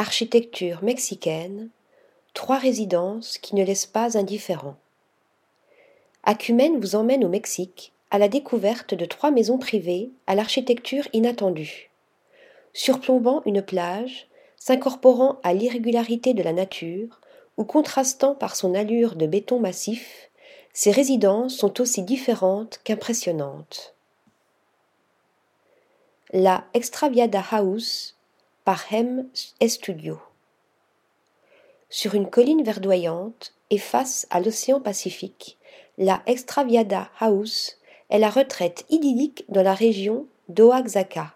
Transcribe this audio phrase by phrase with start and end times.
[0.00, 1.68] architecture mexicaine,
[2.32, 4.78] trois résidences qui ne laissent pas indifférents.
[6.24, 11.90] Acumen vous emmène au Mexique à la découverte de trois maisons privées à l'architecture inattendue.
[12.72, 14.26] Surplombant une plage,
[14.56, 17.20] s'incorporant à l'irrégularité de la nature,
[17.58, 20.30] ou contrastant par son allure de béton massif,
[20.72, 23.94] ces résidences sont aussi différentes qu'impressionnantes.
[26.32, 28.16] La Extraviada House
[28.64, 30.18] par Hem Studio.
[31.88, 35.56] Sur une colline verdoyante et face à l'océan Pacifique,
[35.96, 37.78] la Extraviada House
[38.10, 41.34] est la retraite idyllique dans la région d'Oaxaca.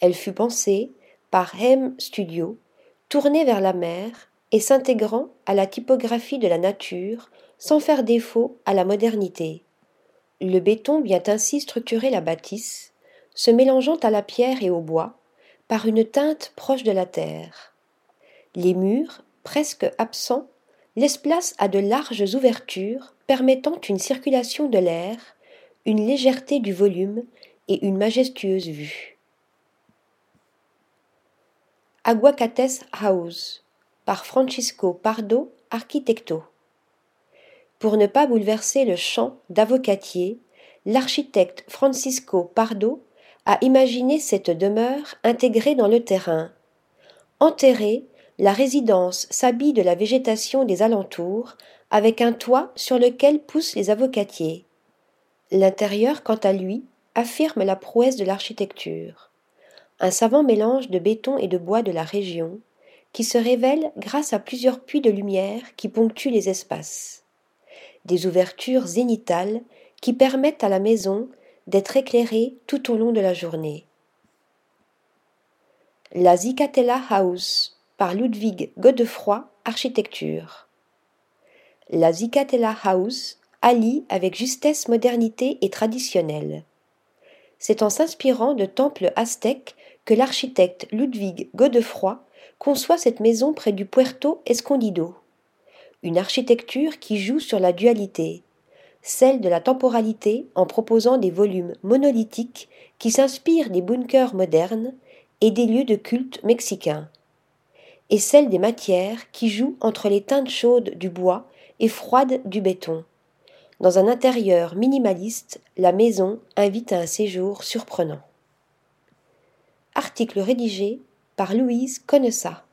[0.00, 0.92] Elle fut pensée
[1.32, 2.56] par Hem Studio,
[3.08, 8.58] tournée vers la mer et s'intégrant à la typographie de la nature sans faire défaut
[8.64, 9.64] à la modernité.
[10.40, 12.92] Le béton vient ainsi structurer la bâtisse,
[13.34, 15.18] se mélangeant à la pierre et au bois,
[15.68, 17.74] par une teinte proche de la terre.
[18.54, 20.48] Les murs, presque absents,
[20.96, 25.18] laissent place à de larges ouvertures permettant une circulation de l'air,
[25.84, 27.24] une légèreté du volume
[27.68, 29.18] et une majestueuse vue.
[32.04, 33.64] Aguacates House
[34.04, 36.44] par Francisco Pardo Arquitecto.
[37.80, 40.38] Pour ne pas bouleverser le champ d'avocatier,
[40.86, 43.02] l'architecte Francisco Pardo
[43.46, 46.50] a imaginé cette demeure intégrée dans le terrain.
[47.38, 48.04] Enterrée,
[48.38, 51.56] la résidence s'habille de la végétation des alentours,
[51.90, 54.64] avec un toit sur lequel poussent les avocatiers.
[55.52, 59.30] L'intérieur, quant à lui, affirme la prouesse de l'architecture.
[60.00, 62.58] Un savant mélange de béton et de bois de la région,
[63.12, 67.22] qui se révèle grâce à plusieurs puits de lumière qui ponctuent les espaces.
[68.04, 69.62] Des ouvertures zénitales
[70.02, 71.28] qui permettent à la maison
[71.66, 73.84] d'être éclairée tout au long de la journée.
[76.12, 80.68] La Zicatella House par Ludwig Godefroy Architecture.
[81.90, 86.62] La Zicatella House allie avec justesse modernité et traditionnelle.
[87.58, 89.74] C'est en s'inspirant de temples aztèques
[90.04, 92.22] que l'architecte Ludwig Godefroy
[92.58, 95.14] conçoit cette maison près du Puerto Escondido.
[96.02, 98.42] Une architecture qui joue sur la dualité,
[99.06, 102.68] celle de la temporalité en proposant des volumes monolithiques
[102.98, 104.94] qui s'inspirent des bunkers modernes
[105.40, 107.08] et des lieux de culte mexicains,
[108.10, 111.46] et celle des matières qui jouent entre les teintes chaudes du bois
[111.78, 113.04] et froides du béton.
[113.78, 118.20] Dans un intérieur minimaliste, la maison invite à un séjour surprenant.
[119.94, 121.00] Article rédigé
[121.36, 122.65] par Louise Connessa.